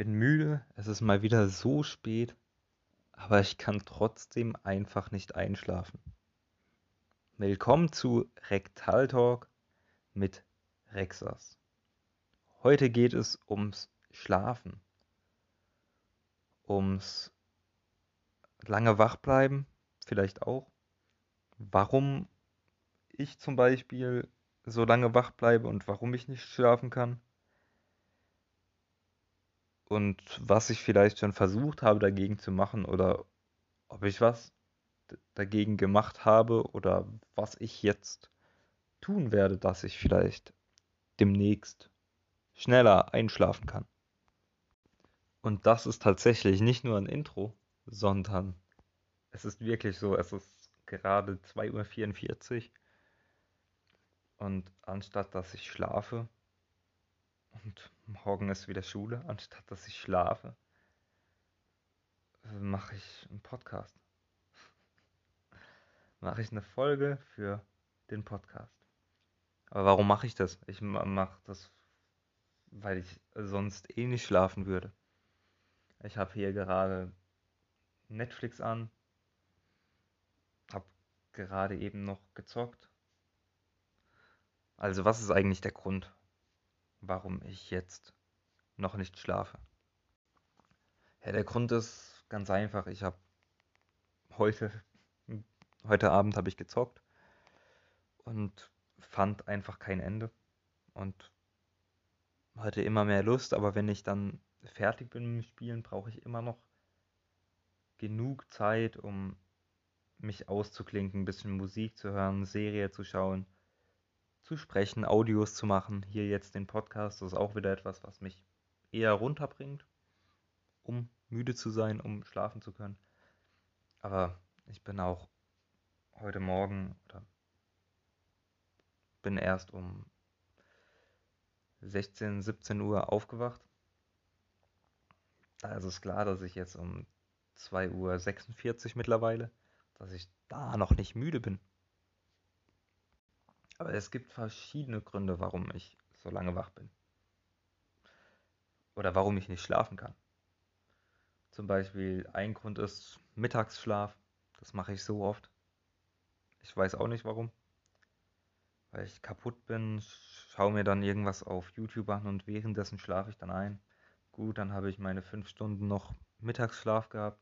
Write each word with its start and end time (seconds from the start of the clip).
bin 0.00 0.14
müde, 0.14 0.64
es 0.76 0.86
ist 0.86 1.02
mal 1.02 1.20
wieder 1.20 1.50
so 1.50 1.82
spät, 1.82 2.34
aber 3.12 3.38
ich 3.38 3.58
kann 3.58 3.82
trotzdem 3.84 4.56
einfach 4.62 5.10
nicht 5.10 5.34
einschlafen. 5.34 6.00
Willkommen 7.36 7.92
zu 7.92 8.26
Rektal 8.48 9.08
Talk 9.08 9.50
mit 10.14 10.42
Rexas. 10.92 11.58
Heute 12.62 12.88
geht 12.88 13.12
es 13.12 13.38
ums 13.46 13.90
Schlafen, 14.10 14.80
ums 16.66 17.30
lange 18.62 18.96
wach 18.96 19.16
bleiben, 19.16 19.66
vielleicht 20.06 20.40
auch. 20.40 20.70
Warum 21.58 22.26
ich 23.10 23.38
zum 23.38 23.54
Beispiel 23.54 24.26
so 24.64 24.86
lange 24.86 25.12
wach 25.12 25.32
bleibe 25.32 25.68
und 25.68 25.86
warum 25.88 26.14
ich 26.14 26.26
nicht 26.26 26.42
schlafen 26.42 26.88
kann 26.88 27.20
und 29.90 30.22
was 30.40 30.70
ich 30.70 30.80
vielleicht 30.82 31.18
schon 31.18 31.32
versucht 31.32 31.82
habe 31.82 31.98
dagegen 31.98 32.38
zu 32.38 32.52
machen 32.52 32.84
oder 32.84 33.24
ob 33.88 34.04
ich 34.04 34.20
was 34.20 34.52
dagegen 35.34 35.76
gemacht 35.76 36.24
habe 36.24 36.62
oder 36.70 37.08
was 37.34 37.56
ich 37.56 37.82
jetzt 37.82 38.30
tun 39.00 39.32
werde, 39.32 39.58
dass 39.58 39.82
ich 39.82 39.98
vielleicht 39.98 40.54
demnächst 41.18 41.90
schneller 42.54 43.12
einschlafen 43.12 43.66
kann. 43.66 43.84
Und 45.40 45.66
das 45.66 45.86
ist 45.86 46.02
tatsächlich 46.02 46.60
nicht 46.60 46.84
nur 46.84 46.96
ein 46.96 47.06
Intro, 47.06 47.52
sondern 47.86 48.54
es 49.32 49.44
ist 49.44 49.60
wirklich 49.60 49.98
so, 49.98 50.16
es 50.16 50.32
ist 50.32 50.70
gerade 50.86 51.40
2.44 51.54 52.62
Uhr 52.62 52.70
und 54.36 54.70
anstatt 54.82 55.34
dass 55.34 55.52
ich 55.54 55.68
schlafe, 55.68 56.28
und 57.50 57.90
morgen 58.06 58.48
ist 58.48 58.68
wieder 58.68 58.82
Schule, 58.82 59.24
anstatt 59.26 59.70
dass 59.70 59.86
ich 59.86 59.96
schlafe, 59.96 60.54
mache 62.60 62.94
ich 62.94 63.26
einen 63.30 63.40
Podcast. 63.40 63.98
mache 66.20 66.42
ich 66.42 66.50
eine 66.50 66.62
Folge 66.62 67.18
für 67.34 67.64
den 68.10 68.24
Podcast. 68.24 68.74
Aber 69.70 69.84
warum 69.84 70.06
mache 70.06 70.26
ich 70.26 70.34
das? 70.34 70.58
Ich 70.66 70.80
mache 70.80 71.40
das, 71.44 71.70
weil 72.66 72.98
ich 72.98 73.20
sonst 73.34 73.96
eh 73.96 74.06
nicht 74.06 74.24
schlafen 74.24 74.66
würde. 74.66 74.92
Ich 76.02 76.16
habe 76.16 76.32
hier 76.32 76.52
gerade 76.52 77.12
Netflix 78.08 78.60
an, 78.60 78.90
habe 80.72 80.86
gerade 81.32 81.76
eben 81.76 82.04
noch 82.04 82.20
gezockt. 82.34 82.88
Also 84.76 85.04
was 85.04 85.20
ist 85.20 85.30
eigentlich 85.30 85.60
der 85.60 85.72
Grund, 85.72 86.12
warum 87.00 87.42
ich 87.42 87.70
jetzt 87.70 88.14
noch 88.76 88.96
nicht 88.96 89.18
schlafe. 89.18 89.58
Ja, 91.24 91.32
der 91.32 91.44
Grund 91.44 91.72
ist 91.72 92.24
ganz 92.28 92.50
einfach. 92.50 92.86
Ich 92.86 93.02
habe 93.02 93.18
heute, 94.38 94.72
heute 95.84 96.10
Abend 96.10 96.36
habe 96.36 96.48
ich 96.48 96.56
gezockt 96.56 97.02
und 98.18 98.70
fand 98.98 99.48
einfach 99.48 99.78
kein 99.78 100.00
Ende 100.00 100.30
und 100.94 101.32
hatte 102.56 102.82
immer 102.82 103.04
mehr 103.04 103.22
Lust, 103.22 103.54
aber 103.54 103.74
wenn 103.74 103.88
ich 103.88 104.02
dann 104.02 104.40
fertig 104.62 105.10
bin 105.10 105.24
mit 105.24 105.44
dem 105.44 105.48
Spielen, 105.48 105.82
brauche 105.82 106.10
ich 106.10 106.22
immer 106.24 106.42
noch 106.42 106.58
genug 107.98 108.50
Zeit, 108.52 108.96
um 108.96 109.36
mich 110.18 110.48
auszuklinken, 110.48 111.22
ein 111.22 111.24
bisschen 111.24 111.52
Musik 111.52 111.96
zu 111.96 112.10
hören, 112.10 112.44
Serie 112.44 112.90
zu 112.90 113.04
schauen 113.04 113.46
zu 114.42 114.56
sprechen, 114.56 115.04
Audios 115.04 115.54
zu 115.54 115.66
machen. 115.66 116.04
Hier 116.08 116.26
jetzt 116.28 116.54
den 116.54 116.66
Podcast, 116.66 117.20
das 117.20 117.32
ist 117.32 117.38
auch 117.38 117.54
wieder 117.54 117.72
etwas, 117.72 118.02
was 118.02 118.20
mich 118.20 118.42
eher 118.92 119.12
runterbringt, 119.12 119.86
um 120.82 121.08
müde 121.28 121.54
zu 121.54 121.70
sein, 121.70 122.00
um 122.00 122.24
schlafen 122.24 122.60
zu 122.60 122.72
können. 122.72 122.98
Aber 124.00 124.40
ich 124.66 124.82
bin 124.82 124.98
auch 124.98 125.28
heute 126.14 126.40
Morgen 126.40 126.96
oder 127.04 127.22
bin 129.22 129.36
erst 129.36 129.72
um 129.72 130.06
16, 131.82 132.42
17 132.42 132.80
Uhr 132.80 133.12
aufgewacht. 133.12 133.60
Da 135.60 135.74
ist 135.76 135.84
es 135.84 136.00
klar, 136.00 136.24
dass 136.24 136.42
ich 136.42 136.54
jetzt 136.54 136.76
um 136.76 137.06
2.46 137.58 138.86
Uhr 138.86 138.92
mittlerweile, 138.96 139.50
dass 139.94 140.12
ich 140.12 140.28
da 140.48 140.76
noch 140.76 140.92
nicht 140.92 141.14
müde 141.14 141.40
bin. 141.40 141.60
Aber 143.80 143.94
es 143.94 144.10
gibt 144.10 144.30
verschiedene 144.30 145.00
Gründe, 145.00 145.40
warum 145.40 145.70
ich 145.74 145.96
so 146.18 146.28
lange 146.28 146.54
wach 146.54 146.68
bin. 146.68 146.90
Oder 148.94 149.14
warum 149.14 149.38
ich 149.38 149.48
nicht 149.48 149.62
schlafen 149.62 149.96
kann. 149.96 150.14
Zum 151.50 151.66
Beispiel 151.66 152.28
ein 152.34 152.52
Grund 152.52 152.78
ist 152.78 153.20
Mittagsschlaf. 153.36 154.14
Das 154.58 154.74
mache 154.74 154.92
ich 154.92 155.02
so 155.02 155.24
oft. 155.24 155.50
Ich 156.60 156.76
weiß 156.76 156.94
auch 156.94 157.06
nicht 157.06 157.24
warum. 157.24 157.50
Weil 158.90 159.06
ich 159.06 159.22
kaputt 159.22 159.64
bin, 159.64 160.02
schaue 160.50 160.72
mir 160.72 160.84
dann 160.84 161.02
irgendwas 161.02 161.42
auf 161.42 161.70
YouTube 161.70 162.10
an 162.10 162.26
und 162.26 162.46
währenddessen 162.46 162.98
schlafe 162.98 163.30
ich 163.30 163.38
dann 163.38 163.50
ein. 163.50 163.80
Gut, 164.30 164.58
dann 164.58 164.74
habe 164.74 164.90
ich 164.90 164.98
meine 164.98 165.22
fünf 165.22 165.48
Stunden 165.48 165.88
noch 165.88 166.14
Mittagsschlaf 166.40 167.08
gehabt. 167.08 167.40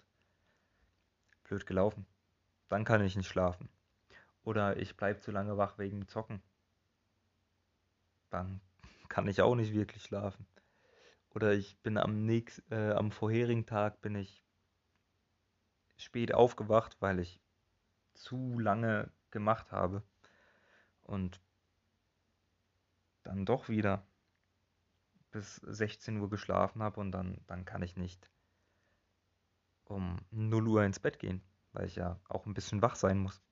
Blöd 1.43 1.67
gelaufen. 1.67 2.07
Dann 2.69 2.85
kann 2.85 3.03
ich 3.03 3.17
nicht 3.17 3.29
schlafen. 3.29 3.69
Oder 4.45 4.77
ich 4.77 4.97
bleibe 4.97 5.21
zu 5.21 5.31
lange 5.31 5.57
wach 5.57 5.79
wegen 5.79 6.09
Zocken. 6.09 6.43
Dann 8.31 8.61
kann 9.09 9.29
ich 9.29 9.43
auch 9.43 9.55
nicht 9.55 9.73
wirklich 9.73 10.03
schlafen. 10.03 10.47
Oder 11.31 11.53
ich 11.53 11.79
bin 11.83 11.99
am 11.99 12.25
nächsten, 12.25 12.73
äh, 12.73 12.93
am 12.93 13.11
vorherigen 13.11 13.67
Tag 13.67 14.01
bin 14.01 14.15
ich 14.15 14.45
spät 15.97 16.33
aufgewacht, 16.33 16.97
weil 17.01 17.19
ich 17.19 17.41
zu 18.15 18.59
lange 18.59 19.13
gemacht 19.31 19.71
habe. 19.73 20.03
Und 21.03 21.41
dann 23.23 23.45
doch 23.45 23.69
wieder 23.69 24.07
bis 25.31 25.57
16 25.57 26.19
Uhr 26.19 26.31
geschlafen 26.31 26.83
habe 26.83 27.01
und 27.01 27.13
dann, 27.13 27.39
dann 27.47 27.65
kann 27.65 27.83
ich 27.83 27.97
nicht 27.97 28.31
um 29.85 30.17
0 30.31 30.69
Uhr 30.69 30.85
ins 30.85 31.01
Bett 31.01 31.19
gehen, 31.19 31.43
weil 31.73 31.87
ich 31.87 31.97
ja 31.97 32.21
auch 32.29 32.47
ein 32.47 32.55
bisschen 32.55 32.83
wach 32.83 32.95
sein 32.95 33.19
muss. 33.19 33.43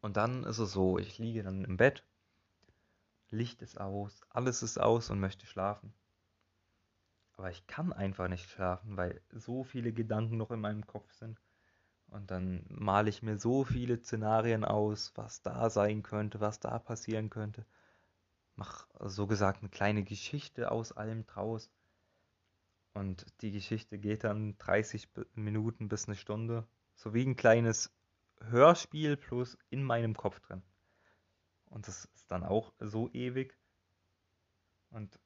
Und 0.00 0.16
dann 0.16 0.44
ist 0.44 0.58
es 0.58 0.72
so, 0.72 0.98
ich 0.98 1.18
liege 1.18 1.42
dann 1.42 1.64
im 1.64 1.76
Bett, 1.76 2.04
Licht 3.30 3.62
ist 3.62 3.80
aus, 3.80 4.22
alles 4.30 4.62
ist 4.62 4.78
aus 4.78 5.10
und 5.10 5.20
möchte 5.20 5.46
schlafen. 5.46 5.92
Aber 7.34 7.50
ich 7.50 7.66
kann 7.66 7.92
einfach 7.92 8.28
nicht 8.28 8.50
schlafen, 8.50 8.96
weil 8.96 9.20
so 9.30 9.64
viele 9.64 9.92
Gedanken 9.92 10.36
noch 10.36 10.50
in 10.50 10.60
meinem 10.60 10.86
Kopf 10.86 11.12
sind. 11.12 11.40
Und 12.08 12.30
dann 12.30 12.66
male 12.68 13.08
ich 13.08 13.22
mir 13.22 13.38
so 13.38 13.64
viele 13.64 14.02
Szenarien 14.02 14.64
aus, 14.64 15.12
was 15.14 15.42
da 15.42 15.70
sein 15.70 16.02
könnte, 16.02 16.40
was 16.40 16.58
da 16.58 16.78
passieren 16.78 17.30
könnte. 17.30 17.64
Mach 18.56 18.88
so 18.98 19.26
gesagt 19.26 19.60
eine 19.60 19.70
kleine 19.70 20.02
Geschichte 20.02 20.72
aus 20.72 20.92
allem 20.92 21.26
draus. 21.26 21.70
Und 22.94 23.24
die 23.42 23.52
Geschichte 23.52 23.98
geht 23.98 24.24
dann 24.24 24.58
30 24.58 25.08
Minuten 25.34 25.88
bis 25.88 26.08
eine 26.08 26.16
Stunde. 26.16 26.66
So 26.96 27.14
wie 27.14 27.24
ein 27.24 27.36
kleines 27.36 27.92
Hörspiel 28.48 29.16
plus 29.16 29.56
in 29.68 29.82
meinem 29.82 30.16
Kopf 30.16 30.40
drin. 30.40 30.62
Und 31.66 31.86
das 31.86 32.06
ist 32.06 32.30
dann 32.30 32.44
auch 32.44 32.72
so 32.80 33.08
ewig. 33.12 33.56
Und 34.90 35.20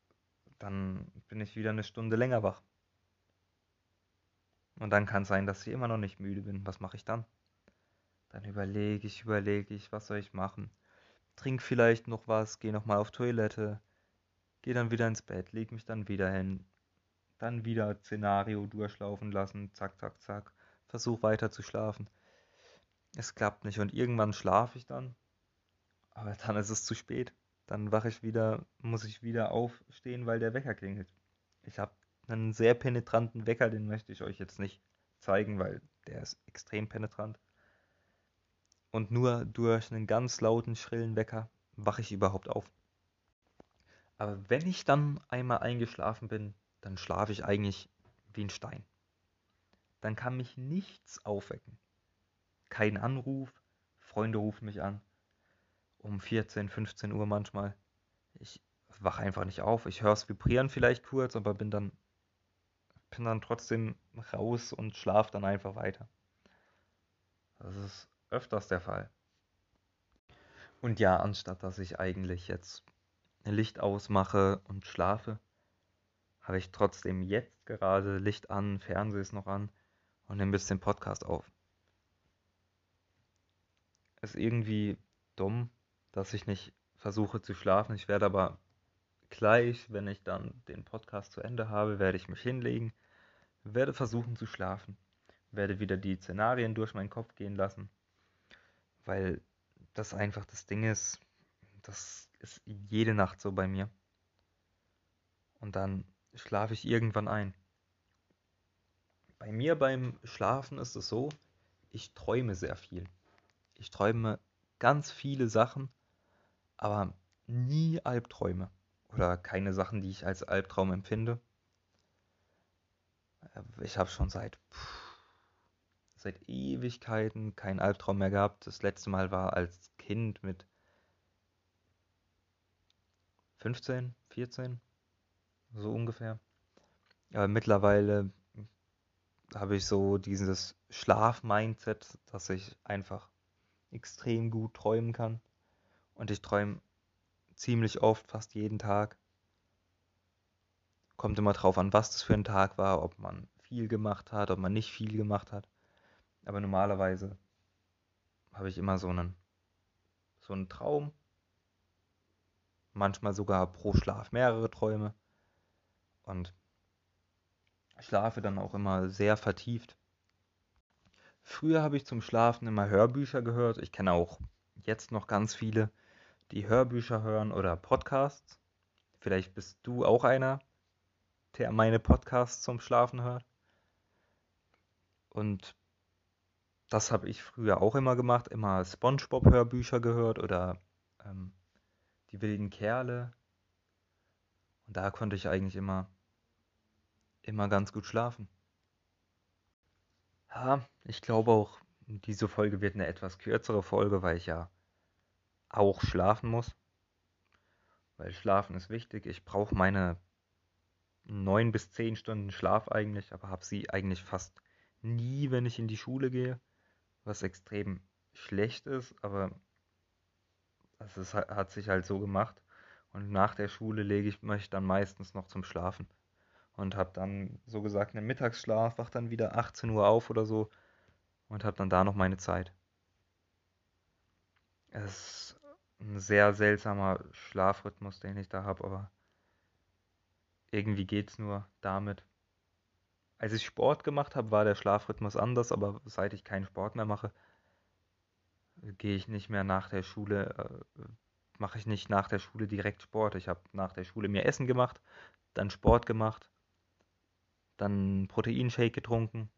dann 0.58 1.10
bin 1.28 1.40
ich 1.40 1.56
wieder 1.56 1.70
eine 1.70 1.84
Stunde 1.84 2.16
länger 2.16 2.42
wach. 2.42 2.62
Und 4.76 4.90
dann 4.90 5.06
kann 5.06 5.22
es 5.22 5.28
sein, 5.28 5.46
dass 5.46 5.66
ich 5.66 5.72
immer 5.72 5.88
noch 5.88 5.96
nicht 5.96 6.20
müde 6.20 6.42
bin. 6.42 6.66
Was 6.66 6.80
mache 6.80 6.96
ich 6.96 7.04
dann? 7.04 7.24
Dann 8.30 8.44
überlege 8.44 9.06
ich, 9.06 9.22
überlege 9.22 9.74
ich, 9.74 9.92
was 9.92 10.08
soll 10.08 10.18
ich 10.18 10.32
machen? 10.32 10.70
Trink 11.36 11.62
vielleicht 11.62 12.08
noch 12.08 12.26
was, 12.28 12.58
gehe 12.58 12.72
nochmal 12.72 12.98
auf 12.98 13.10
Toilette, 13.10 13.80
gehe 14.62 14.74
dann 14.74 14.90
wieder 14.90 15.06
ins 15.06 15.22
Bett, 15.22 15.52
leg 15.52 15.72
mich 15.72 15.84
dann 15.84 16.08
wieder 16.08 16.30
hin, 16.30 16.64
dann 17.38 17.64
wieder 17.64 17.94
Szenario 17.96 18.66
durchlaufen 18.66 19.32
lassen, 19.32 19.72
zack, 19.72 19.98
zack, 19.98 20.20
zack, 20.20 20.52
versuch 20.88 21.22
weiter 21.22 21.50
zu 21.50 21.62
schlafen 21.62 22.08
es 23.16 23.34
klappt 23.34 23.64
nicht 23.64 23.78
und 23.78 23.92
irgendwann 23.94 24.32
schlafe 24.32 24.78
ich 24.78 24.86
dann, 24.86 25.14
aber 26.10 26.34
dann 26.34 26.56
ist 26.56 26.70
es 26.70 26.84
zu 26.84 26.94
spät. 26.94 27.32
Dann 27.66 27.92
wache 27.92 28.08
ich 28.08 28.22
wieder, 28.22 28.66
muss 28.78 29.04
ich 29.04 29.22
wieder 29.22 29.50
aufstehen, 29.50 30.26
weil 30.26 30.38
der 30.38 30.52
Wecker 30.52 30.74
klingelt. 30.74 31.08
Ich 31.62 31.78
habe 31.78 31.92
einen 32.26 32.52
sehr 32.52 32.74
penetranten 32.74 33.46
Wecker, 33.46 33.70
den 33.70 33.86
möchte 33.86 34.12
ich 34.12 34.22
euch 34.22 34.38
jetzt 34.38 34.58
nicht 34.58 34.82
zeigen, 35.18 35.58
weil 35.58 35.80
der 36.06 36.20
ist 36.20 36.38
extrem 36.46 36.88
penetrant. 36.88 37.38
Und 38.90 39.10
nur 39.10 39.44
durch 39.44 39.90
einen 39.90 40.06
ganz 40.06 40.40
lauten, 40.40 40.76
schrillen 40.76 41.16
Wecker 41.16 41.50
wache 41.76 42.02
ich 42.02 42.12
überhaupt 42.12 42.48
auf. 42.48 42.70
Aber 44.18 44.48
wenn 44.48 44.66
ich 44.66 44.84
dann 44.84 45.20
einmal 45.28 45.58
eingeschlafen 45.58 46.28
bin, 46.28 46.54
dann 46.80 46.96
schlafe 46.96 47.32
ich 47.32 47.44
eigentlich 47.44 47.88
wie 48.32 48.44
ein 48.44 48.50
Stein. 48.50 48.84
Dann 50.00 50.16
kann 50.16 50.36
mich 50.36 50.56
nichts 50.56 51.24
aufwecken 51.24 51.78
kein 52.74 52.96
Anruf. 52.96 53.62
Freunde 54.00 54.38
rufen 54.38 54.64
mich 54.64 54.82
an. 54.82 55.00
Um 55.98 56.18
14, 56.18 56.68
15 56.68 57.12
Uhr 57.12 57.24
manchmal. 57.24 57.76
Ich 58.34 58.60
wache 58.98 59.22
einfach 59.22 59.44
nicht 59.44 59.60
auf. 59.60 59.86
Ich 59.86 60.02
höre 60.02 60.12
es 60.12 60.28
vibrieren 60.28 60.68
vielleicht 60.68 61.04
kurz, 61.04 61.36
aber 61.36 61.54
bin 61.54 61.70
dann 61.70 61.92
bin 63.10 63.26
dann 63.26 63.40
trotzdem 63.40 63.94
raus 64.32 64.72
und 64.72 64.96
schlafe 64.96 65.30
dann 65.30 65.44
einfach 65.44 65.76
weiter. 65.76 66.08
Das 67.60 67.76
ist 67.76 68.08
öfters 68.30 68.66
der 68.66 68.80
Fall. 68.80 69.08
Und 70.80 70.98
ja, 70.98 71.18
anstatt 71.18 71.62
dass 71.62 71.78
ich 71.78 72.00
eigentlich 72.00 72.48
jetzt 72.48 72.82
Licht 73.44 73.78
ausmache 73.78 74.60
und 74.64 74.84
schlafe, 74.84 75.38
habe 76.40 76.58
ich 76.58 76.72
trotzdem 76.72 77.22
jetzt 77.22 77.66
gerade 77.66 78.18
Licht 78.18 78.50
an, 78.50 78.80
Fernseher 78.80 79.20
ist 79.20 79.32
noch 79.32 79.46
an 79.46 79.70
und 80.26 80.38
nehme 80.38 80.48
ein 80.48 80.52
bisschen 80.52 80.80
Podcast 80.80 81.24
auf. 81.24 81.53
Ist 84.24 84.36
irgendwie 84.36 84.96
dumm, 85.36 85.68
dass 86.12 86.32
ich 86.32 86.46
nicht 86.46 86.72
versuche 86.96 87.42
zu 87.42 87.52
schlafen. 87.52 87.94
Ich 87.94 88.08
werde 88.08 88.24
aber 88.24 88.58
gleich, 89.28 89.92
wenn 89.92 90.08
ich 90.08 90.22
dann 90.22 90.62
den 90.66 90.82
Podcast 90.82 91.32
zu 91.32 91.42
Ende 91.42 91.68
habe, 91.68 91.98
werde 91.98 92.16
ich 92.16 92.26
mich 92.28 92.40
hinlegen, 92.40 92.94
werde 93.64 93.92
versuchen 93.92 94.34
zu 94.34 94.46
schlafen, 94.46 94.96
werde 95.50 95.78
wieder 95.78 95.98
die 95.98 96.16
Szenarien 96.16 96.74
durch 96.74 96.94
meinen 96.94 97.10
Kopf 97.10 97.34
gehen 97.34 97.54
lassen, 97.54 97.90
weil 99.04 99.42
das 99.92 100.14
einfach 100.14 100.46
das 100.46 100.64
Ding 100.64 100.84
ist, 100.84 101.20
das 101.82 102.30
ist 102.38 102.62
jede 102.64 103.12
Nacht 103.12 103.42
so 103.42 103.52
bei 103.52 103.68
mir. 103.68 103.90
Und 105.60 105.76
dann 105.76 106.02
schlafe 106.34 106.72
ich 106.72 106.86
irgendwann 106.86 107.28
ein. 107.28 107.52
Bei 109.38 109.52
mir 109.52 109.78
beim 109.78 110.18
Schlafen 110.24 110.78
ist 110.78 110.96
es 110.96 111.10
so, 111.10 111.28
ich 111.90 112.14
träume 112.14 112.54
sehr 112.54 112.76
viel. 112.76 113.06
Ich 113.74 113.90
träume 113.90 114.38
ganz 114.78 115.10
viele 115.10 115.48
Sachen, 115.48 115.88
aber 116.76 117.12
nie 117.46 118.00
Albträume 118.04 118.70
oder 119.12 119.36
keine 119.36 119.72
Sachen, 119.74 120.00
die 120.00 120.10
ich 120.10 120.26
als 120.26 120.42
Albtraum 120.42 120.92
empfinde. 120.92 121.40
Ich 123.80 123.98
habe 123.98 124.10
schon 124.10 124.30
seit 124.30 124.58
seit 126.24 126.48
Ewigkeiten 126.48 127.54
keinen 127.54 127.80
Albtraum 127.80 128.16
mehr 128.18 128.30
gehabt. 128.30 128.66
Das 128.66 128.82
letzte 128.82 129.10
Mal 129.10 129.30
war 129.30 129.52
als 129.52 129.90
Kind 129.98 130.42
mit 130.42 130.66
15, 133.58 134.14
14, 134.30 134.80
so 135.74 135.92
ungefähr. 135.92 136.38
Aber 137.34 137.46
mittlerweile 137.46 138.30
habe 139.54 139.76
ich 139.76 139.86
so 139.86 140.16
dieses 140.16 140.74
Schlaf-Mindset, 140.88 142.18
dass 142.32 142.48
ich 142.48 142.74
einfach 142.84 143.28
extrem 143.94 144.50
gut 144.50 144.74
träumen 144.74 145.12
kann. 145.12 145.40
Und 146.14 146.30
ich 146.30 146.42
träume 146.42 146.80
ziemlich 147.54 148.02
oft, 148.02 148.26
fast 148.26 148.54
jeden 148.54 148.78
Tag. 148.78 149.16
Kommt 151.16 151.38
immer 151.38 151.52
drauf 151.52 151.78
an, 151.78 151.92
was 151.92 152.10
das 152.10 152.22
für 152.22 152.34
ein 152.34 152.44
Tag 152.44 152.76
war, 152.76 153.02
ob 153.02 153.18
man 153.18 153.48
viel 153.62 153.88
gemacht 153.88 154.32
hat, 154.32 154.50
ob 154.50 154.58
man 154.58 154.72
nicht 154.72 154.90
viel 154.90 155.16
gemacht 155.16 155.52
hat. 155.52 155.68
Aber 156.44 156.60
normalerweise 156.60 157.38
habe 158.52 158.68
ich 158.68 158.78
immer 158.78 158.98
so 158.98 159.08
einen, 159.08 159.34
so 160.40 160.52
einen 160.52 160.68
Traum. 160.68 161.12
Manchmal 162.92 163.32
sogar 163.32 163.72
pro 163.72 163.94
Schlaf 163.94 164.32
mehrere 164.32 164.70
Träume. 164.70 165.14
Und 166.22 166.54
schlafe 168.00 168.40
dann 168.40 168.58
auch 168.58 168.74
immer 168.74 169.08
sehr 169.08 169.36
vertieft. 169.36 169.96
Früher 171.46 171.82
habe 171.82 171.98
ich 171.98 172.06
zum 172.06 172.22
Schlafen 172.22 172.66
immer 172.66 172.88
Hörbücher 172.88 173.42
gehört. 173.42 173.76
Ich 173.78 173.92
kenne 173.92 174.12
auch 174.12 174.40
jetzt 174.82 175.12
noch 175.12 175.26
ganz 175.26 175.54
viele, 175.54 175.90
die 176.50 176.66
Hörbücher 176.66 177.22
hören 177.22 177.52
oder 177.52 177.76
Podcasts. 177.76 178.58
Vielleicht 179.18 179.54
bist 179.54 179.78
du 179.82 180.06
auch 180.06 180.24
einer, 180.24 180.60
der 181.58 181.70
meine 181.70 181.98
Podcasts 181.98 182.62
zum 182.62 182.80
Schlafen 182.80 183.22
hört. 183.22 183.44
Und 185.28 185.76
das 186.88 187.12
habe 187.12 187.28
ich 187.28 187.42
früher 187.42 187.82
auch 187.82 187.94
immer 187.94 188.16
gemacht, 188.16 188.48
immer 188.48 188.82
SpongeBob-Hörbücher 188.82 190.00
gehört 190.00 190.38
oder 190.38 190.80
ähm, 191.24 191.52
die 192.32 192.40
wilden 192.40 192.70
Kerle. 192.70 193.32
Und 194.86 194.96
da 194.96 195.10
konnte 195.10 195.36
ich 195.36 195.46
eigentlich 195.46 195.76
immer, 195.76 196.08
immer 197.42 197.68
ganz 197.68 197.92
gut 197.92 198.06
schlafen. 198.06 198.48
Ja, 200.54 200.86
ich 201.04 201.20
glaube 201.20 201.50
auch, 201.50 201.80
diese 202.06 202.48
Folge 202.48 202.80
wird 202.80 202.94
eine 202.94 203.06
etwas 203.06 203.38
kürzere 203.38 203.82
Folge, 203.82 204.22
weil 204.22 204.36
ich 204.36 204.46
ja 204.46 204.70
auch 205.68 206.00
schlafen 206.00 206.48
muss. 206.48 206.76
Weil 208.16 208.32
Schlafen 208.32 208.76
ist 208.76 208.88
wichtig. 208.90 209.26
Ich 209.26 209.44
brauche 209.44 209.74
meine 209.74 210.16
neun 211.24 211.72
bis 211.72 211.90
zehn 211.90 212.16
Stunden 212.16 212.52
Schlaf 212.52 212.88
eigentlich, 212.88 213.32
aber 213.32 213.48
habe 213.48 213.64
sie 213.64 213.90
eigentlich 213.90 214.22
fast 214.22 214.62
nie, 215.02 215.50
wenn 215.50 215.66
ich 215.66 215.78
in 215.78 215.88
die 215.88 215.96
Schule 215.96 216.30
gehe 216.30 216.60
was 217.24 217.42
extrem 217.42 218.00
schlecht 218.34 218.86
ist, 218.86 219.14
aber 219.22 219.50
es 220.98 221.34
hat 221.34 221.70
sich 221.70 221.88
halt 221.88 222.06
so 222.06 222.18
gemacht. 222.20 222.60
Und 223.12 223.30
nach 223.30 223.54
der 223.54 223.68
Schule 223.68 224.02
lege 224.02 224.28
ich 224.28 224.42
mich 224.42 224.70
dann 224.70 224.84
meistens 224.84 225.34
noch 225.34 225.46
zum 225.46 225.64
Schlafen. 225.64 226.08
Und 226.76 226.96
habe 226.96 227.10
dann 227.12 227.60
so 227.66 227.82
gesagt 227.82 228.16
einen 228.16 228.26
Mittagsschlaf, 228.26 228.98
wach 228.98 229.10
dann 229.10 229.30
wieder 229.30 229.56
18 229.56 229.90
Uhr 229.90 230.06
auf 230.08 230.30
oder 230.30 230.44
so 230.44 230.70
und 231.48 231.64
habe 231.64 231.76
dann 231.76 231.90
da 231.90 232.02
noch 232.04 232.14
meine 232.14 232.36
Zeit. 232.36 232.72
Es 234.90 235.10
ist 235.10 235.60
ein 236.00 236.18
sehr 236.18 236.54
seltsamer 236.54 237.20
Schlafrhythmus, 237.32 238.20
den 238.20 238.36
ich 238.36 238.48
da 238.48 238.64
habe, 238.64 238.84
aber 238.84 239.10
irgendwie 240.70 241.06
geht 241.06 241.30
es 241.30 241.38
nur 241.38 241.66
damit. 241.80 242.24
Als 243.38 243.52
ich 243.52 243.64
Sport 243.64 244.04
gemacht 244.04 244.36
habe, 244.36 244.50
war 244.50 244.64
der 244.64 244.74
Schlafrhythmus 244.74 245.36
anders, 245.36 245.72
aber 245.72 246.00
seit 246.04 246.32
ich 246.32 246.44
keinen 246.44 246.66
Sport 246.66 246.96
mehr 246.96 247.04
mache, 247.04 247.32
gehe 248.76 249.16
ich 249.16 249.28
nicht 249.28 249.48
mehr 249.48 249.64
nach 249.64 249.88
der 249.88 250.02
Schule, 250.02 250.84
äh, 250.98 251.02
mache 251.58 251.78
ich 251.78 251.86
nicht 251.86 252.10
nach 252.10 252.28
der 252.28 252.38
Schule 252.38 252.66
direkt 252.66 253.02
Sport. 253.02 253.34
Ich 253.34 253.48
habe 253.48 253.60
nach 253.72 253.92
der 253.92 254.04
Schule 254.04 254.28
mir 254.28 254.44
Essen 254.44 254.66
gemacht, 254.66 255.00
dann 255.54 255.70
Sport 255.70 256.06
gemacht, 256.06 256.50
dann 257.76 258.28
Proteinshake 258.28 258.90
getrunken, 258.90 259.50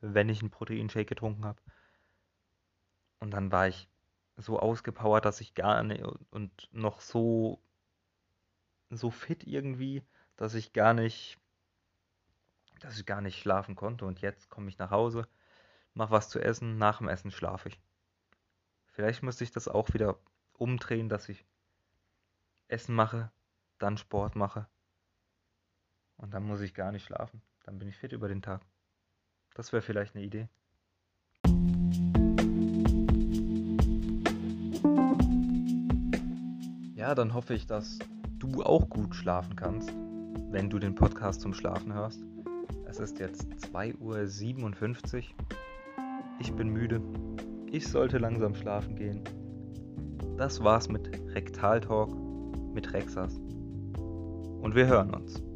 wenn 0.00 0.28
ich 0.28 0.40
einen 0.40 0.50
Proteinshake 0.50 1.06
getrunken 1.06 1.44
habe. 1.44 1.60
Und 3.20 3.32
dann 3.32 3.52
war 3.52 3.68
ich 3.68 3.88
so 4.36 4.58
ausgepowert, 4.60 5.24
dass 5.24 5.40
ich 5.40 5.54
gar 5.54 5.82
nicht 5.82 6.04
und 6.30 6.68
noch 6.72 7.00
so 7.00 7.60
so 8.90 9.10
fit 9.10 9.44
irgendwie, 9.44 10.02
dass 10.36 10.54
ich 10.54 10.72
gar 10.72 10.94
nicht 10.94 11.38
dass 12.80 12.98
ich 12.98 13.06
gar 13.06 13.20
nicht 13.20 13.40
schlafen 13.40 13.74
konnte 13.74 14.06
und 14.06 14.20
jetzt 14.20 14.48
komme 14.50 14.68
ich 14.68 14.78
nach 14.78 14.90
Hause, 14.90 15.26
mache 15.94 16.12
was 16.12 16.28
zu 16.28 16.38
essen, 16.38 16.78
nach 16.78 16.98
dem 16.98 17.08
Essen 17.08 17.32
schlafe 17.32 17.70
ich. 17.70 17.80
Vielleicht 18.86 19.22
müsste 19.24 19.42
ich 19.42 19.50
das 19.50 19.66
auch 19.66 19.92
wieder 19.94 20.18
umdrehen, 20.52 21.08
dass 21.08 21.28
ich 21.28 21.44
Essen 22.68 22.94
mache, 22.94 23.32
dann 23.78 23.98
Sport 23.98 24.36
mache 24.36 24.68
und 26.18 26.34
dann 26.34 26.44
muss 26.44 26.60
ich 26.60 26.74
gar 26.74 26.92
nicht 26.92 27.04
schlafen. 27.04 27.40
Dann 27.64 27.78
bin 27.78 27.88
ich 27.88 27.96
fit 27.96 28.12
über 28.12 28.28
den 28.28 28.42
Tag. 28.42 28.60
Das 29.54 29.72
wäre 29.72 29.82
vielleicht 29.82 30.14
eine 30.14 30.24
Idee. 30.24 30.48
Ja, 36.94 37.14
dann 37.14 37.32
hoffe 37.32 37.54
ich, 37.54 37.66
dass 37.66 37.98
du 38.38 38.62
auch 38.62 38.88
gut 38.88 39.14
schlafen 39.14 39.56
kannst, 39.56 39.92
wenn 40.50 40.68
du 40.68 40.78
den 40.78 40.94
Podcast 40.94 41.40
zum 41.40 41.54
Schlafen 41.54 41.92
hörst. 41.94 42.20
Es 42.86 42.98
ist 42.98 43.18
jetzt 43.18 43.48
2.57 43.72 45.16
Uhr. 45.16 45.22
Ich 46.40 46.52
bin 46.52 46.68
müde. 46.68 47.00
Ich 47.70 47.86
sollte 47.88 48.18
langsam 48.18 48.54
schlafen 48.54 48.96
gehen. 48.96 49.22
Das 50.36 50.62
war's 50.62 50.88
mit 50.88 51.10
Rektal 51.34 51.80
Talk 51.80 52.14
mit 52.74 52.92
Rexas. 52.92 53.34
Und 53.36 54.74
wir 54.74 54.86
hören 54.86 55.14
uns. 55.14 55.47